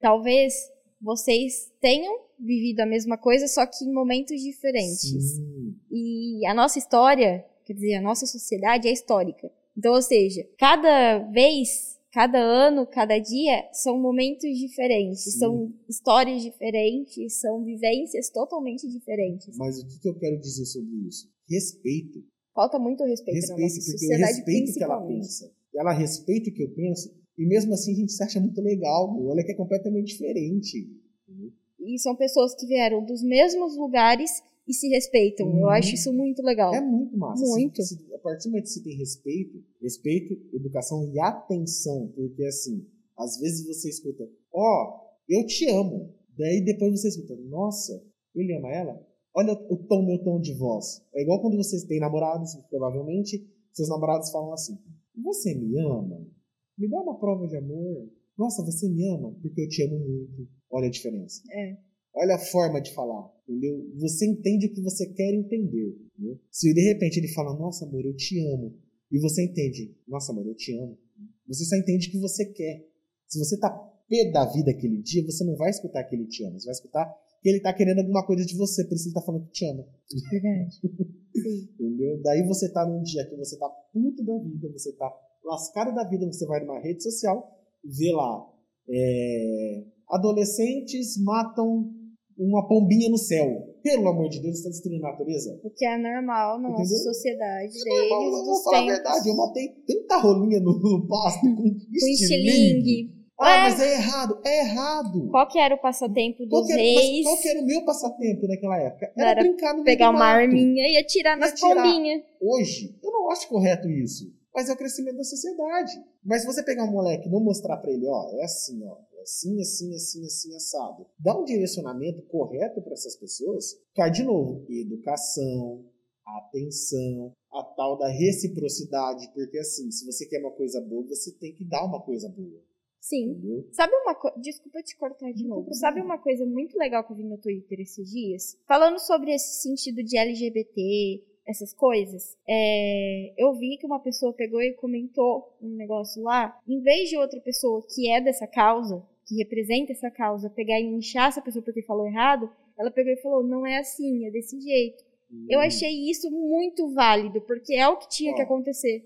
talvez 0.00 0.54
vocês 1.00 1.72
tenham 1.80 2.12
vivido 2.38 2.80
a 2.80 2.86
mesma 2.86 3.16
coisa, 3.18 3.46
só 3.48 3.64
que 3.66 3.84
em 3.84 3.92
momentos 3.92 4.40
diferentes. 4.40 5.00
Sim. 5.00 5.74
E 5.90 6.46
a 6.46 6.54
nossa 6.54 6.78
história, 6.78 7.44
quer 7.64 7.72
dizer, 7.74 7.94
a 7.94 8.00
nossa 8.00 8.26
sociedade 8.26 8.88
é 8.88 8.92
histórica. 8.92 9.50
Então, 9.76 9.92
ou 9.94 10.02
seja, 10.02 10.46
cada 10.58 11.18
vez, 11.30 11.95
cada 12.16 12.38
ano, 12.40 12.86
cada 12.86 13.18
dia 13.18 13.68
são 13.74 14.00
momentos 14.00 14.48
diferentes, 14.58 15.24
Sim. 15.24 15.38
são 15.38 15.74
histórias 15.86 16.40
diferentes, 16.42 17.38
são 17.38 17.62
vivências 17.62 18.30
totalmente 18.30 18.88
diferentes. 18.88 19.54
Mas 19.58 19.78
o 19.82 19.86
que, 19.86 19.98
que 20.00 20.08
eu 20.08 20.18
quero 20.18 20.40
dizer 20.40 20.64
sobre 20.64 20.96
isso? 21.06 21.28
Respeito. 21.46 22.24
Falta 22.54 22.78
muito 22.78 23.04
respeito, 23.04 23.34
na 23.34 23.40
Respeito, 23.54 23.60
nossa 23.60 23.74
porque 23.74 23.90
eu 23.90 23.98
sociedade, 23.98 24.32
respeito 24.34 24.70
o 24.70 24.74
que 24.74 24.82
ela 24.82 25.06
pensa. 25.06 25.52
Ela 25.74 25.92
respeita 25.92 26.48
o 26.48 26.54
que 26.54 26.62
eu 26.62 26.70
penso, 26.74 27.14
e 27.36 27.46
mesmo 27.46 27.74
assim 27.74 27.92
a 27.92 27.96
gente 27.96 28.12
se 28.12 28.22
acha 28.24 28.40
muito 28.40 28.62
legal. 28.62 29.14
Olha 29.26 29.44
que 29.44 29.52
é 29.52 29.54
completamente 29.54 30.06
diferente. 30.06 30.88
E 31.78 31.98
são 31.98 32.16
pessoas 32.16 32.54
que 32.54 32.66
vieram 32.66 33.04
dos 33.04 33.22
mesmos 33.22 33.76
lugares 33.76 34.30
e 34.66 34.72
se 34.72 34.88
respeitam. 34.88 35.46
Eu 35.50 35.64
Uhum. 35.66 35.68
acho 35.68 35.94
isso 35.94 36.10
muito 36.14 36.42
legal. 36.42 36.74
É 36.74 36.80
muito 36.80 37.14
massa. 37.18 37.44
Se- 37.44 37.50
Muito. 37.52 37.82
se- 37.82 38.14
a 38.14 38.18
partir 38.18 38.44
do 38.48 38.52
momento 38.52 38.64
que 38.64 38.70
você 38.70 38.82
tem 38.82 38.96
respeito, 38.96 39.62
respeito, 39.86 40.34
educação 40.52 41.08
e 41.12 41.18
atenção, 41.20 42.12
porque 42.14 42.44
assim, 42.44 42.84
às 43.16 43.38
vezes 43.38 43.64
você 43.66 43.88
escuta, 43.88 44.28
ó, 44.52 45.00
eu 45.28 45.46
te 45.46 45.68
amo. 45.70 46.12
Daí 46.36 46.60
depois 46.64 47.00
você 47.00 47.08
escuta, 47.08 47.34
nossa, 47.48 48.04
ele 48.34 48.52
ama 48.54 48.70
ela? 48.72 49.06
Olha 49.34 49.52
o 49.52 49.76
tom, 49.76 50.04
meu 50.04 50.22
tom 50.22 50.40
de 50.40 50.54
voz. 50.54 51.02
É 51.14 51.22
igual 51.22 51.40
quando 51.40 51.56
vocês 51.56 51.84
têm 51.84 52.00
namorados, 52.00 52.54
provavelmente, 52.68 53.48
seus 53.72 53.88
namorados 53.88 54.30
falam 54.30 54.52
assim, 54.52 54.76
você 55.22 55.54
me 55.54 55.78
ama? 55.80 56.26
Me 56.76 56.88
dá 56.88 57.00
uma 57.00 57.18
prova 57.18 57.46
de 57.46 57.56
amor. 57.56 58.08
Nossa, 58.36 58.62
você 58.64 58.88
me 58.88 59.06
ama? 59.08 59.32
Porque 59.40 59.62
eu 59.62 59.68
te 59.68 59.82
amo 59.82 59.98
muito. 59.98 60.48
Olha 60.70 60.88
a 60.88 60.90
diferença. 60.90 61.42
É. 61.50 61.78
Olha 62.14 62.34
a 62.34 62.38
forma 62.38 62.80
de 62.80 62.94
falar, 62.94 63.30
entendeu? 63.46 63.90
Você 63.98 64.26
entende 64.26 64.66
o 64.66 64.72
que 64.72 64.80
você 64.80 65.06
quer 65.12 65.34
entender, 65.34 65.98
entendeu? 66.14 66.38
Se 66.50 66.72
de 66.72 66.80
repente 66.80 67.18
ele 67.18 67.28
fala, 67.28 67.58
nossa 67.58 67.84
amor, 67.84 68.04
eu 68.04 68.16
te 68.16 68.38
amo, 68.54 68.74
e 69.16 69.20
você 69.20 69.44
entende, 69.44 69.96
nossa 70.06 70.30
amor, 70.30 70.46
eu 70.46 70.54
te 70.54 70.76
amo, 70.76 70.98
você 71.48 71.64
só 71.64 71.74
entende 71.76 72.08
o 72.08 72.10
que 72.10 72.18
você 72.18 72.44
quer. 72.52 72.86
Se 73.26 73.38
você 73.38 73.58
tá 73.58 73.70
pé 74.08 74.30
da 74.30 74.44
vida 74.52 74.70
aquele 74.70 75.00
dia, 75.00 75.24
você 75.24 75.42
não 75.42 75.56
vai 75.56 75.70
escutar 75.70 76.04
que 76.04 76.14
ele 76.14 76.26
te 76.26 76.44
ama, 76.44 76.58
você 76.58 76.66
vai 76.66 76.74
escutar 76.74 77.06
que 77.42 77.48
ele 77.48 77.60
tá 77.60 77.72
querendo 77.72 78.00
alguma 78.00 78.26
coisa 78.26 78.44
de 78.44 78.54
você, 78.56 78.84
por 78.84 78.94
isso 78.94 79.08
ele 79.08 79.14
tá 79.14 79.22
falando 79.22 79.46
que 79.46 79.52
te 79.52 79.64
ama, 79.64 79.86
Verdade. 80.30 80.80
entendeu? 81.80 82.20
Daí 82.22 82.46
você 82.46 82.70
tá 82.70 82.86
num 82.86 83.02
dia 83.02 83.26
que 83.26 83.36
você 83.36 83.58
tá 83.58 83.68
puto 83.92 84.22
da 84.22 84.38
vida, 84.38 84.70
você 84.72 84.92
tá 84.92 85.10
lascado 85.44 85.94
da 85.94 86.04
vida, 86.04 86.26
você 86.26 86.44
vai 86.44 86.60
numa 86.60 86.80
rede 86.80 87.02
social, 87.02 87.58
vê 87.82 88.12
lá, 88.12 88.46
é, 88.88 89.84
adolescentes 90.10 91.16
matam 91.22 91.90
uma 92.38 92.66
pombinha 92.68 93.08
no 93.08 93.18
céu. 93.18 93.74
Pelo 93.82 94.08
amor 94.08 94.28
de 94.28 94.40
Deus, 94.40 94.56
está 94.56 94.68
destruindo 94.68 95.04
a 95.06 95.10
natureza? 95.10 95.58
O 95.62 95.70
que 95.70 95.84
é 95.86 95.96
normal 95.96 96.60
na 96.60 96.70
nossa 96.70 96.84
sociedade 96.96 97.72
Eu 97.78 97.84
deles, 97.84 98.08
vou, 98.08 98.22
eu 98.38 98.44
vou 98.44 98.62
falar 98.64 98.78
a 98.82 98.86
verdade, 98.86 99.28
eu 99.28 99.36
matei 99.36 99.68
tanta 99.86 100.16
rolinha 100.18 100.60
no, 100.60 100.72
no 100.78 101.06
pasto 101.08 101.40
com 101.40 101.64
estilingue. 101.94 103.14
Ah, 103.38 103.54
É. 103.54 103.60
mas 103.64 103.80
é 103.80 103.92
errado, 103.96 104.40
é 104.46 104.60
errado. 104.60 105.28
Qual 105.30 105.46
que 105.48 105.58
era 105.58 105.74
o 105.74 105.78
passatempo 105.80 106.48
Qual 106.48 106.62
dos 106.62 106.66
que, 106.68 106.72
era, 106.72 106.82
reis? 106.82 107.24
qual 107.24 107.38
que 107.40 107.48
era 107.48 107.60
o 107.60 107.66
meu 107.66 107.84
passatempo 107.84 108.46
naquela 108.48 108.78
época? 108.80 109.12
Era, 109.16 109.30
Era 109.32 109.42
brincar 109.42 109.74
no 109.76 109.84
Pegar 109.84 110.10
uma 110.10 110.24
arminha 110.24 110.88
e 110.88 110.96
atirar 110.96 111.36
nas 111.36 111.58
pombinhas. 111.60 112.22
Hoje, 112.40 112.98
eu 113.02 113.12
não 113.12 113.30
acho 113.30 113.46
correto 113.48 113.88
isso. 113.90 114.24
Mas 114.54 114.70
é 114.70 114.72
o 114.72 114.76
crescimento 114.76 115.18
da 115.18 115.24
sociedade. 115.24 115.92
Mas 116.24 116.40
se 116.40 116.46
você 116.46 116.62
pegar 116.62 116.84
um 116.84 116.90
moleque 116.92 117.28
e 117.28 117.30
não 117.30 117.40
mostrar 117.40 117.76
pra 117.76 117.92
ele, 117.92 118.06
ó, 118.08 118.30
é 118.40 118.44
assim, 118.44 118.82
ó, 118.86 118.96
é 119.14 119.15
assim, 119.26 119.60
assim, 119.60 119.92
assim, 119.94 120.24
assim, 120.24 120.54
assado. 120.54 121.06
Dá 121.18 121.36
um 121.36 121.44
direcionamento 121.44 122.22
correto 122.22 122.80
pra 122.80 122.92
essas 122.92 123.16
pessoas. 123.16 123.76
Cara, 123.94 124.08
de 124.08 124.22
novo, 124.22 124.64
educação, 124.70 125.84
atenção, 126.24 127.34
a 127.52 127.62
tal 127.62 127.98
da 127.98 128.08
reciprocidade. 128.08 129.28
Porque 129.34 129.58
assim, 129.58 129.90
se 129.90 130.06
você 130.06 130.26
quer 130.26 130.40
uma 130.40 130.52
coisa 130.52 130.80
boa, 130.80 131.06
você 131.08 131.32
tem 131.32 131.52
que 131.52 131.64
dar 131.64 131.84
uma 131.84 132.00
coisa 132.00 132.28
boa. 132.28 132.64
Sim. 133.00 133.30
Entendeu? 133.30 133.68
Sabe 133.72 133.92
uma 133.94 134.14
coisa. 134.14 134.38
Desculpa 134.40 134.82
te 134.82 134.96
cortar 134.96 135.32
de 135.32 135.44
novo. 135.44 135.72
Sabe 135.74 136.00
uma 136.00 136.18
coisa 136.18 136.46
muito 136.46 136.78
legal 136.78 137.04
que 137.04 137.12
eu 137.12 137.16
vi 137.16 137.24
no 137.24 137.38
Twitter 137.38 137.80
esses 137.80 138.08
dias? 138.08 138.56
Falando 138.66 138.98
sobre 138.98 139.32
esse 139.32 139.60
sentido 139.62 140.02
de 140.02 140.16
LGBT, 140.16 141.22
essas 141.46 141.72
coisas. 141.72 142.36
é, 142.48 143.32
eu 143.36 143.54
vi 143.54 143.78
que 143.78 143.86
uma 143.86 144.00
pessoa 144.00 144.32
pegou 144.32 144.60
e 144.60 144.74
comentou 144.74 145.56
um 145.62 145.68
negócio 145.76 146.22
lá. 146.22 146.58
Em 146.66 146.80
vez 146.80 147.08
de 147.08 147.16
outra 147.16 147.40
pessoa 147.40 147.84
que 147.94 148.10
é 148.10 148.20
dessa 148.20 148.46
causa, 148.46 149.02
que 149.26 149.36
representa 149.36 149.92
essa 149.92 150.10
causa, 150.10 150.48
pegar 150.50 150.80
e 150.80 150.84
inchar 150.84 151.28
essa 151.28 151.42
pessoa 151.42 151.64
porque 151.64 151.82
falou 151.82 152.06
errado, 152.06 152.48
ela 152.78 152.90
pegou 152.90 153.12
e 153.12 153.20
falou: 153.22 153.42
não 153.46 153.66
é 153.66 153.78
assim, 153.78 154.26
é 154.26 154.30
desse 154.30 154.60
jeito. 154.60 155.04
Eu 155.48 155.58
Hum, 155.58 155.62
achei 155.62 156.08
isso 156.08 156.30
muito 156.30 156.92
válido, 156.94 157.40
porque 157.40 157.74
é 157.74 157.88
o 157.88 157.96
que 157.96 158.08
tinha 158.08 158.34
que 158.34 158.42
acontecer. 158.42 159.04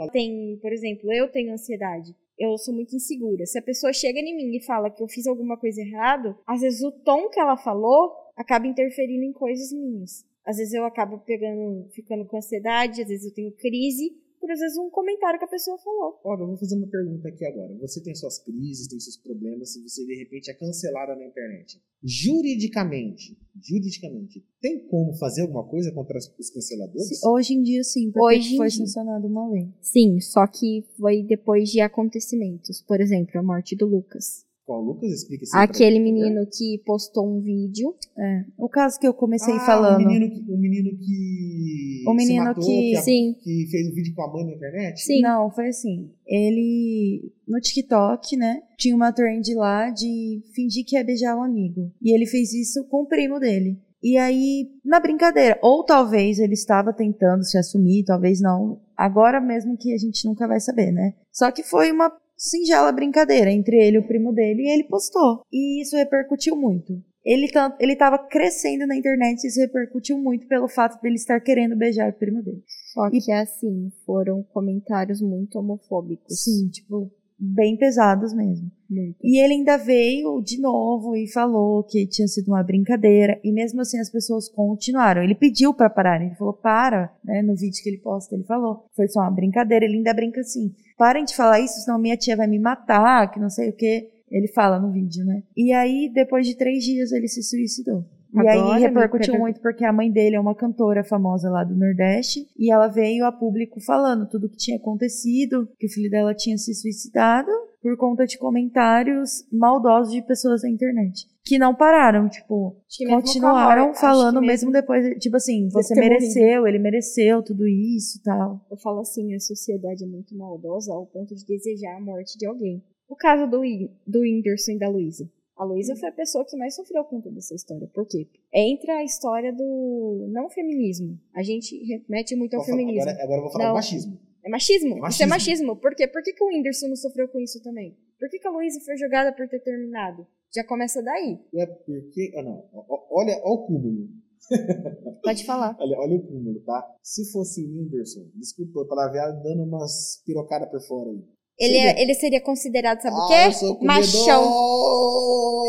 Olha 0.00 0.10
tem, 0.10 0.58
por 0.60 0.72
exemplo, 0.72 1.12
eu 1.12 1.30
tenho 1.30 1.52
ansiedade. 1.52 2.12
Eu 2.36 2.58
sou 2.58 2.74
muito 2.74 2.96
insegura. 2.96 3.46
Se 3.46 3.56
a 3.58 3.62
pessoa 3.62 3.92
chega 3.92 4.18
em 4.18 4.34
mim 4.34 4.56
e 4.56 4.64
fala 4.64 4.90
que 4.90 5.00
eu 5.00 5.06
fiz 5.06 5.28
alguma 5.28 5.56
coisa 5.56 5.80
errado, 5.80 6.36
às 6.44 6.60
vezes 6.60 6.82
o 6.82 6.90
tom 6.90 7.28
que 7.28 7.38
ela 7.38 7.56
falou 7.56 8.10
acaba 8.36 8.66
interferindo 8.66 9.22
em 9.24 9.32
coisas 9.32 9.72
minhas. 9.72 10.24
Às 10.44 10.56
vezes 10.56 10.74
eu 10.74 10.84
acabo 10.84 11.18
pegando, 11.18 11.88
ficando 11.92 12.24
com 12.26 12.36
ansiedade, 12.36 13.02
às 13.02 13.08
vezes 13.08 13.26
eu 13.26 13.34
tenho 13.34 13.52
crise 13.52 14.10
por 14.42 14.50
às 14.50 14.58
vezes 14.58 14.76
um 14.76 14.90
comentário 14.90 15.38
que 15.38 15.44
a 15.44 15.48
pessoa 15.48 15.78
falou. 15.78 16.20
Olha, 16.24 16.42
eu 16.42 16.48
vou 16.48 16.56
fazer 16.56 16.74
uma 16.74 16.88
pergunta 16.88 17.28
aqui 17.28 17.46
agora. 17.46 17.72
Você 17.78 18.02
tem 18.02 18.12
suas 18.12 18.42
crises, 18.42 18.88
tem 18.88 18.98
seus 18.98 19.16
problemas, 19.16 19.72
se 19.72 19.80
você 19.80 20.04
de 20.04 20.16
repente 20.16 20.50
é 20.50 20.54
cancelada 20.54 21.14
na 21.14 21.24
internet. 21.24 21.80
Juridicamente, 22.02 23.38
juridicamente, 23.62 24.44
tem 24.60 24.84
como 24.88 25.14
fazer 25.14 25.42
alguma 25.42 25.64
coisa 25.64 25.92
contra 25.92 26.18
os 26.18 26.50
canceladores? 26.50 27.22
Hoje 27.24 27.54
em 27.54 27.62
dia, 27.62 27.84
sim, 27.84 28.10
porque 28.10 28.36
Hoje 28.36 28.56
foi 28.56 28.68
sancionada 28.68 29.24
uma 29.24 29.48
lei. 29.48 29.72
Sim, 29.80 30.18
só 30.18 30.44
que 30.48 30.84
foi 30.98 31.22
depois 31.22 31.70
de 31.70 31.80
acontecimentos. 31.80 32.82
Por 32.82 33.00
exemplo, 33.00 33.38
a 33.38 33.42
morte 33.44 33.76
do 33.76 33.86
Lucas. 33.86 34.44
Qual 34.72 34.80
Lucas 34.82 35.10
explica 35.12 35.44
isso? 35.44 35.54
Aquele 35.54 35.98
mim, 36.00 36.12
favor. 36.14 36.24
menino 36.30 36.46
que 36.50 36.82
postou 36.86 37.28
um 37.28 37.42
vídeo. 37.42 37.94
É. 38.18 38.44
O 38.56 38.70
caso 38.70 38.98
que 38.98 39.06
eu 39.06 39.12
comecei 39.12 39.52
Ah, 39.54 39.60
falando. 39.66 40.02
O 40.02 40.08
menino 40.08 40.30
que. 40.30 40.50
O 40.50 40.56
menino 40.56 40.90
que, 40.98 42.04
O 42.08 42.14
menino 42.14 42.40
se 42.42 42.48
matou, 42.48 42.64
que- 42.64 42.96
a- 42.96 43.02
Sim. 43.02 43.36
que 43.42 43.66
fez 43.70 43.88
um 43.88 43.94
vídeo 43.94 44.14
com 44.14 44.22
a 44.22 44.32
mãe 44.32 44.46
na 44.46 44.52
internet? 44.54 44.98
Sim. 45.02 45.20
Não, 45.20 45.50
foi 45.50 45.68
assim. 45.68 46.10
Ele, 46.26 47.30
no 47.46 47.60
TikTok, 47.60 48.34
né, 48.36 48.62
tinha 48.78 48.96
uma 48.96 49.12
trend 49.12 49.54
lá 49.54 49.90
de 49.90 50.40
fingir 50.54 50.86
que 50.86 50.96
ia 50.96 51.04
beijar 51.04 51.36
um 51.36 51.42
amigo. 51.42 51.92
E 52.00 52.14
ele 52.14 52.24
fez 52.24 52.54
isso 52.54 52.82
com 52.84 53.02
o 53.02 53.06
primo 53.06 53.38
dele. 53.38 53.78
E 54.02 54.16
aí, 54.16 54.68
na 54.84 54.98
brincadeira, 54.98 55.58
ou 55.62 55.84
talvez 55.84 56.38
ele 56.40 56.54
estava 56.54 56.92
tentando 56.92 57.44
se 57.44 57.56
assumir, 57.56 58.04
talvez 58.04 58.40
não. 58.40 58.80
Agora 58.96 59.40
mesmo 59.40 59.76
que 59.76 59.92
a 59.94 59.98
gente 59.98 60.26
nunca 60.26 60.48
vai 60.48 60.58
saber, 60.58 60.90
né? 60.90 61.14
Só 61.30 61.50
que 61.52 61.62
foi 61.62 61.92
uma 61.92 62.10
singela 62.48 62.90
brincadeira 62.92 63.50
entre 63.50 63.76
ele 63.76 63.96
e 63.96 64.00
o 64.00 64.06
primo 64.06 64.32
dele 64.32 64.62
e 64.62 64.70
ele 64.74 64.84
postou. 64.84 65.42
E 65.52 65.80
isso 65.82 65.96
repercutiu 65.96 66.56
muito. 66.56 67.00
Ele, 67.24 67.48
tan- 67.48 67.76
ele 67.78 67.94
tava 67.94 68.18
crescendo 68.18 68.84
na 68.86 68.96
internet 68.96 69.44
e 69.44 69.46
isso 69.46 69.60
repercutiu 69.60 70.18
muito 70.18 70.48
pelo 70.48 70.68
fato 70.68 71.00
dele 71.00 71.14
estar 71.14 71.38
querendo 71.40 71.76
beijar 71.76 72.10
o 72.10 72.12
primo 72.12 72.42
dele. 72.42 72.62
Só 72.92 73.06
E- 73.08 73.20
que 73.20 73.30
assim, 73.30 73.90
foram 74.04 74.42
comentários 74.52 75.20
muito 75.22 75.56
homofóbicos. 75.58 76.42
Sim, 76.42 76.68
tipo, 76.68 77.12
bem 77.38 77.76
pesados 77.76 78.34
mesmo. 78.34 78.70
Muito. 78.92 79.16
E 79.22 79.42
ele 79.42 79.54
ainda 79.54 79.76
veio 79.78 80.42
de 80.42 80.60
novo 80.60 81.16
e 81.16 81.26
falou 81.32 81.82
que 81.84 82.06
tinha 82.06 82.28
sido 82.28 82.48
uma 82.48 82.62
brincadeira. 82.62 83.40
E 83.42 83.50
mesmo 83.52 83.80
assim 83.80 83.98
as 83.98 84.10
pessoas 84.10 84.48
continuaram. 84.48 85.22
Ele 85.22 85.34
pediu 85.34 85.72
pra 85.72 85.88
parar. 85.88 86.20
Ele 86.22 86.34
falou, 86.34 86.52
para, 86.52 87.12
né? 87.24 87.40
No 87.42 87.54
vídeo 87.56 87.82
que 87.82 87.88
ele 87.88 87.98
posta, 87.98 88.34
ele 88.34 88.44
falou. 88.44 88.84
Foi 88.94 89.08
só 89.08 89.20
uma 89.20 89.30
brincadeira. 89.30 89.84
Ele 89.84 89.96
ainda 89.96 90.12
brinca 90.12 90.40
assim. 90.40 90.74
Parem 90.98 91.24
de 91.24 91.34
falar 91.34 91.60
isso, 91.60 91.80
senão 91.80 91.98
minha 91.98 92.16
tia 92.16 92.36
vai 92.36 92.46
me 92.46 92.58
matar, 92.58 93.30
que 93.30 93.40
não 93.40 93.48
sei 93.50 93.70
o 93.70 93.76
que. 93.76 94.10
Ele 94.30 94.48
fala 94.48 94.78
no 94.78 94.92
vídeo, 94.92 95.24
né? 95.24 95.42
E 95.56 95.72
aí, 95.72 96.10
depois 96.12 96.46
de 96.46 96.56
três 96.56 96.84
dias, 96.84 97.12
ele 97.12 97.28
se 97.28 97.42
suicidou. 97.42 98.04
E 98.34 98.48
aí 98.48 98.80
repercutiu 98.80 99.32
pega- 99.34 99.38
muito 99.38 99.60
porque 99.60 99.84
a 99.84 99.92
mãe 99.92 100.10
dele 100.10 100.36
é 100.36 100.40
uma 100.40 100.54
cantora 100.54 101.04
famosa 101.04 101.50
lá 101.50 101.62
do 101.64 101.76
Nordeste 101.76 102.46
e 102.58 102.72
ela 102.72 102.88
veio 102.88 103.26
a 103.26 103.30
público 103.32 103.78
falando 103.78 104.26
tudo 104.26 104.46
o 104.46 104.48
que 104.48 104.56
tinha 104.56 104.78
acontecido, 104.78 105.68
que 105.78 105.86
o 105.86 105.90
filho 105.90 106.10
dela 106.10 106.34
tinha 106.34 106.56
se 106.56 106.72
suicidado 106.74 107.50
por 107.82 107.96
conta 107.96 108.24
de 108.26 108.38
comentários 108.38 109.44
maldosos 109.52 110.12
de 110.12 110.22
pessoas 110.22 110.62
na 110.62 110.70
internet. 110.70 111.26
Que 111.44 111.58
não 111.58 111.74
pararam, 111.74 112.28
tipo, 112.28 112.76
mesmo 113.00 113.16
continuaram 113.20 113.86
morte- 113.86 114.00
falando 114.00 114.38
que 114.40 114.46
mesmo 114.46 114.70
depois, 114.70 115.18
tipo 115.18 115.36
assim, 115.36 115.68
você 115.70 115.92
mereceu, 115.96 116.66
ele 116.66 116.78
mereceu 116.78 117.42
tudo 117.42 117.66
isso 117.66 118.18
e 118.18 118.22
tal. 118.22 118.64
Eu 118.70 118.76
falo 118.78 119.00
assim, 119.00 119.34
a 119.34 119.40
sociedade 119.40 120.04
é 120.04 120.06
muito 120.06 120.36
maldosa 120.36 120.92
ao 120.94 121.04
ponto 121.06 121.34
de 121.34 121.44
desejar 121.44 121.96
a 121.96 122.00
morte 122.00 122.38
de 122.38 122.46
alguém. 122.46 122.82
O 123.08 123.16
caso 123.16 123.50
do, 123.50 123.60
do 124.06 124.20
Whindersson 124.20 124.72
e 124.72 124.78
da 124.78 124.88
Luísa. 124.88 125.28
A 125.56 125.64
Luísa 125.64 125.94
foi 125.96 126.08
a 126.08 126.12
pessoa 126.12 126.44
que 126.48 126.56
mais 126.56 126.74
sofreu 126.74 127.04
com 127.04 127.20
toda 127.20 127.36
essa 127.38 127.54
história. 127.54 127.88
Por 127.92 128.06
quê? 128.06 128.26
Entra 128.54 128.94
a 128.98 129.04
história 129.04 129.52
do 129.52 130.28
não 130.32 130.48
feminismo. 130.48 131.18
A 131.34 131.42
gente 131.42 131.76
remete 131.84 132.34
muito 132.36 132.54
ao 132.54 132.60
Vou 132.60 132.66
falar- 132.66 132.78
feminismo. 132.78 133.10
Agora, 133.10 133.24
agora 133.24 133.38
eu 133.38 133.42
vou 133.42 133.52
falar 133.52 133.64
Não. 133.64 133.72
do 133.72 133.76
machismo. 133.76 134.18
É 134.44 134.48
machismo. 134.48 135.04
É 135.04 135.08
Isso 135.08 135.22
é 135.22 135.26
machismo. 135.26 135.28
machismo. 135.28 135.76
Por 135.76 135.94
quê? 135.94 136.06
Por 136.08 136.22
que, 136.22 136.32
que 136.32 136.42
o 136.42 136.48
Whindersson 136.48 136.88
não 136.88 136.96
sofreu 136.96 137.28
com 137.28 137.40
isso 137.40 137.62
também? 137.62 137.96
Por 138.18 138.28
que, 138.28 138.38
que 138.38 138.46
a 138.46 138.50
Luísa 138.50 138.80
foi 138.84 138.96
jogada 138.96 139.32
por 139.32 139.48
ter 139.48 139.60
terminado? 139.60 140.26
Já 140.54 140.64
começa 140.64 141.02
daí. 141.02 141.38
É 141.54 141.66
porque. 141.66 142.32
Ah, 142.36 142.42
não. 142.42 142.68
Olha, 143.10 143.40
olha 143.42 143.54
o 143.54 143.66
cúmulo. 143.66 144.08
Pode 145.22 145.44
falar. 145.44 145.76
Olha, 145.78 145.98
olha 145.98 146.16
o 146.16 146.26
cúmulo, 146.26 146.60
tá? 146.60 146.84
Se 147.02 147.30
fosse 147.30 147.64
o 147.64 147.68
Whindersson, 147.68 148.28
desculpa 148.34 148.82
a 148.82 148.86
palavra, 148.86 149.30
dando 149.42 149.62
umas 149.62 150.22
pirocadas 150.26 150.68
por 150.68 150.80
fora 150.80 151.10
aí. 151.10 151.24
Ele, 151.58 151.74
Seria- 151.74 151.90
é- 151.90 152.02
ele 152.02 152.14
seria 152.14 152.40
considerado, 152.40 153.00
sabe 153.02 153.14
o 153.16 153.20
Ah, 153.20 153.28
quê? 153.28 153.52
sou 153.52 153.76
comedor! 153.76 153.96
Machão. 154.00 154.52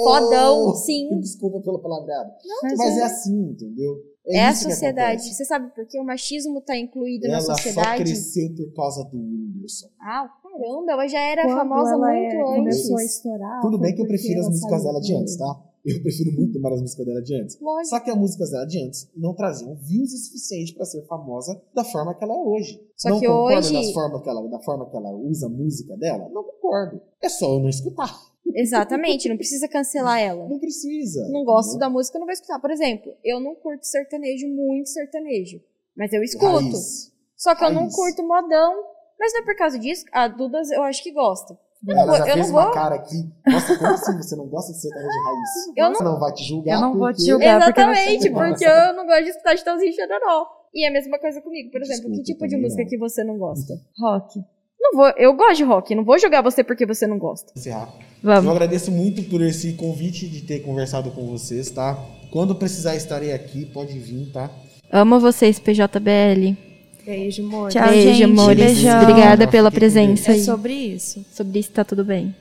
Fodão, 0.03 0.73
sim. 0.75 1.19
Desculpa 1.19 1.61
pelo 1.61 1.79
palavreado. 1.79 2.31
Mas 2.63 2.77
Mas 2.77 2.97
é- 2.97 2.99
é 2.99 3.03
assim, 3.03 3.41
entendeu? 3.51 3.95
É, 4.25 4.45
a 4.45 4.51
isso 4.51 4.65
que 4.65 4.71
sociedade. 4.71 5.33
Você 5.33 5.43
sabe 5.45 5.69
por 5.75 5.85
que 5.85 5.99
o 5.99 6.03
machismo 6.05 6.61
tá 6.61 6.77
incluído 6.77 7.25
Ela 7.25 7.35
na 7.35 7.41
só 7.41 7.53
sociedade? 7.55 8.03
cresceu 8.03 8.49
por 8.55 8.73
causa 8.73 9.03
do 9.05 9.17
Whindersson. 9.17 9.87
Ah, 9.99 10.29
caramba, 10.41 10.91
ela 10.93 11.07
já 11.07 11.19
era 11.19 11.43
Quando 11.43 11.57
famosa 11.57 11.91
ela 11.93 12.07
muito 12.07 12.33
é- 12.35 12.41
antes. 12.41 12.55
começou 12.55 12.97
a 12.97 13.03
estourar. 13.03 13.61
Tudo 13.61 13.77
bem 13.77 13.93
que 13.93 14.01
eu 14.01 14.07
prefiro 14.07 14.39
as 14.39 14.45
ela 14.45 14.51
músicas 14.51 14.83
dela 14.83 15.01
de 15.01 15.15
antes, 15.15 15.37
tá? 15.37 15.61
Eu 15.85 16.01
prefiro 16.01 16.31
muito 16.33 16.59
mais 16.61 16.75
as 16.75 16.81
músicas 16.81 17.05
dela 17.05 17.21
de 17.21 17.35
antes. 17.41 17.59
Lógico. 17.59 17.89
Só 17.89 17.99
que 17.99 18.09
as 18.09 18.17
músicas 18.17 18.49
dela 18.51 18.65
de 18.65 18.85
antes 18.85 19.09
não 19.15 19.35
traziam 19.35 19.75
views 19.75 20.13
o 20.13 20.17
suficiente 20.17 20.73
pra 20.75 20.85
ser 20.85 21.05
famosa 21.07 21.61
da 21.75 21.83
forma 21.83 22.17
que 22.17 22.23
ela 22.23 22.33
é 22.33 22.37
hoje. 22.37 22.79
Só 22.95 23.09
não 23.09 23.19
que 23.19 23.27
concordo 23.27 23.57
hoje- 23.57 23.73
das 23.73 23.91
forma 23.91 24.21
que 24.21 24.29
ela, 24.29 24.49
da 24.49 24.59
forma 24.61 24.89
que 24.89 24.95
ela 24.95 25.11
usa 25.11 25.47
a 25.47 25.49
música 25.49 25.97
dela? 25.97 26.29
Não 26.29 26.43
concordo. 26.43 27.01
É 27.21 27.27
só 27.27 27.53
eu 27.55 27.59
não 27.59 27.69
escutar. 27.69 28.09
Exatamente, 28.55 29.27
não 29.29 29.35
precisa 29.37 29.67
cancelar 29.67 30.19
ela. 30.19 30.47
Não 30.47 30.59
precisa. 30.59 31.27
Não 31.29 31.43
gosto 31.43 31.69
entendeu? 31.71 31.79
da 31.87 31.89
música, 31.89 32.17
eu 32.17 32.19
não 32.19 32.27
vou 32.27 32.33
escutar. 32.33 32.59
Por 32.59 32.71
exemplo, 32.71 33.11
eu 33.23 33.39
não 33.39 33.55
curto 33.55 33.85
sertanejo, 33.85 34.47
muito 34.47 34.89
sertanejo. 34.89 35.59
Mas 35.97 36.11
eu 36.13 36.23
escuto. 36.23 36.45
Raiz. 36.45 37.11
Só 37.35 37.55
que 37.55 37.63
eu 37.63 37.71
não 37.73 37.83
Raiz. 37.83 37.95
curto 37.95 38.23
modão. 38.23 38.73
Mas 39.19 39.31
não 39.33 39.41
é 39.41 39.45
por 39.45 39.55
causa 39.55 39.79
disso. 39.79 40.05
A 40.11 40.27
Dudas 40.27 40.69
eu 40.71 40.81
acho 40.83 41.01
que 41.03 41.11
gosta. 41.11 41.57
Eu 41.87 41.95
não 41.95 42.15
Eu 42.15 42.23
fez 42.25 42.37
não 42.49 42.55
uma 42.55 42.63
vou. 42.65 42.71
cara 42.73 42.95
aqui. 42.95 43.15
Nossa, 43.45 43.77
como 43.77 43.89
assim 43.93 44.17
você 44.17 44.35
não 44.35 44.45
gosta 44.47 44.71
de 44.71 44.79
sertanejo 44.81 45.09
raiz? 45.25 45.49
Eu 45.77 45.85
não- 45.89 45.95
Você 45.95 46.03
não 46.03 46.19
vai 46.19 46.33
te 46.33 46.43
julgar. 46.45 46.75
Eu 46.75 46.81
não 46.81 46.97
vou 46.97 47.13
te 47.13 47.25
julgar. 47.25 47.57
Exatamente, 47.61 48.29
não 48.29 48.39
porque 48.39 48.65
eu 48.65 48.93
não 48.93 49.05
gosto 49.05 49.23
de 49.23 49.29
escutar 49.29 49.57
Chitãozinho 49.57 49.89
e 49.91 49.93
Chororó. 49.93 50.47
E 50.73 50.85
é 50.85 50.89
a 50.89 50.91
mesma 50.93 51.19
coisa 51.19 51.41
comigo. 51.41 51.69
Por 51.71 51.81
exemplo, 51.81 52.03
Desculpa, 52.09 52.17
que 52.17 52.23
tipo 52.33 52.47
de 52.47 52.57
música 52.57 52.81
não. 52.83 52.89
que 52.89 52.97
você 52.97 53.23
não 53.23 53.37
gosta? 53.37 53.73
Rock. 53.99 54.39
Não 54.79 54.97
vou, 54.97 55.09
eu 55.17 55.33
gosto 55.33 55.55
de 55.57 55.63
rock, 55.63 55.95
não 55.95 56.03
vou 56.03 56.17
jogar 56.19 56.41
você 56.41 56.63
porque 56.63 56.85
você 56.85 57.05
não 57.07 57.17
gosta. 57.17 57.51
encerrar. 57.55 57.87
Eu 58.21 58.29
Vamos. 58.29 58.51
agradeço 58.51 58.91
muito 58.91 59.23
por 59.29 59.41
esse 59.41 59.73
convite 59.73 60.27
de 60.27 60.41
ter 60.41 60.59
conversado 60.59 61.11
com 61.11 61.25
vocês, 61.27 61.69
tá? 61.69 61.97
Quando 62.31 62.55
precisar 62.55 62.95
estarei 62.95 63.31
aqui, 63.33 63.65
pode 63.65 63.97
vir, 63.99 64.31
tá? 64.33 64.49
Amo 64.91 65.19
vocês, 65.19 65.59
PJBL. 65.59 66.57
Beijo, 67.05 67.43
amor. 67.43 67.69
Tchau, 67.69 67.89
Beijo, 67.89 68.09
gente. 68.09 68.23
amores. 68.23 68.65
Beijão. 68.65 69.01
Obrigada 69.03 69.47
pela 69.47 69.69
presença 69.71 70.31
É 70.31 70.39
sobre 70.39 70.73
isso. 70.73 71.25
Sobre 71.31 71.59
isso 71.59 71.71
tá 71.71 71.83
tudo 71.83 72.03
bem. 72.05 72.33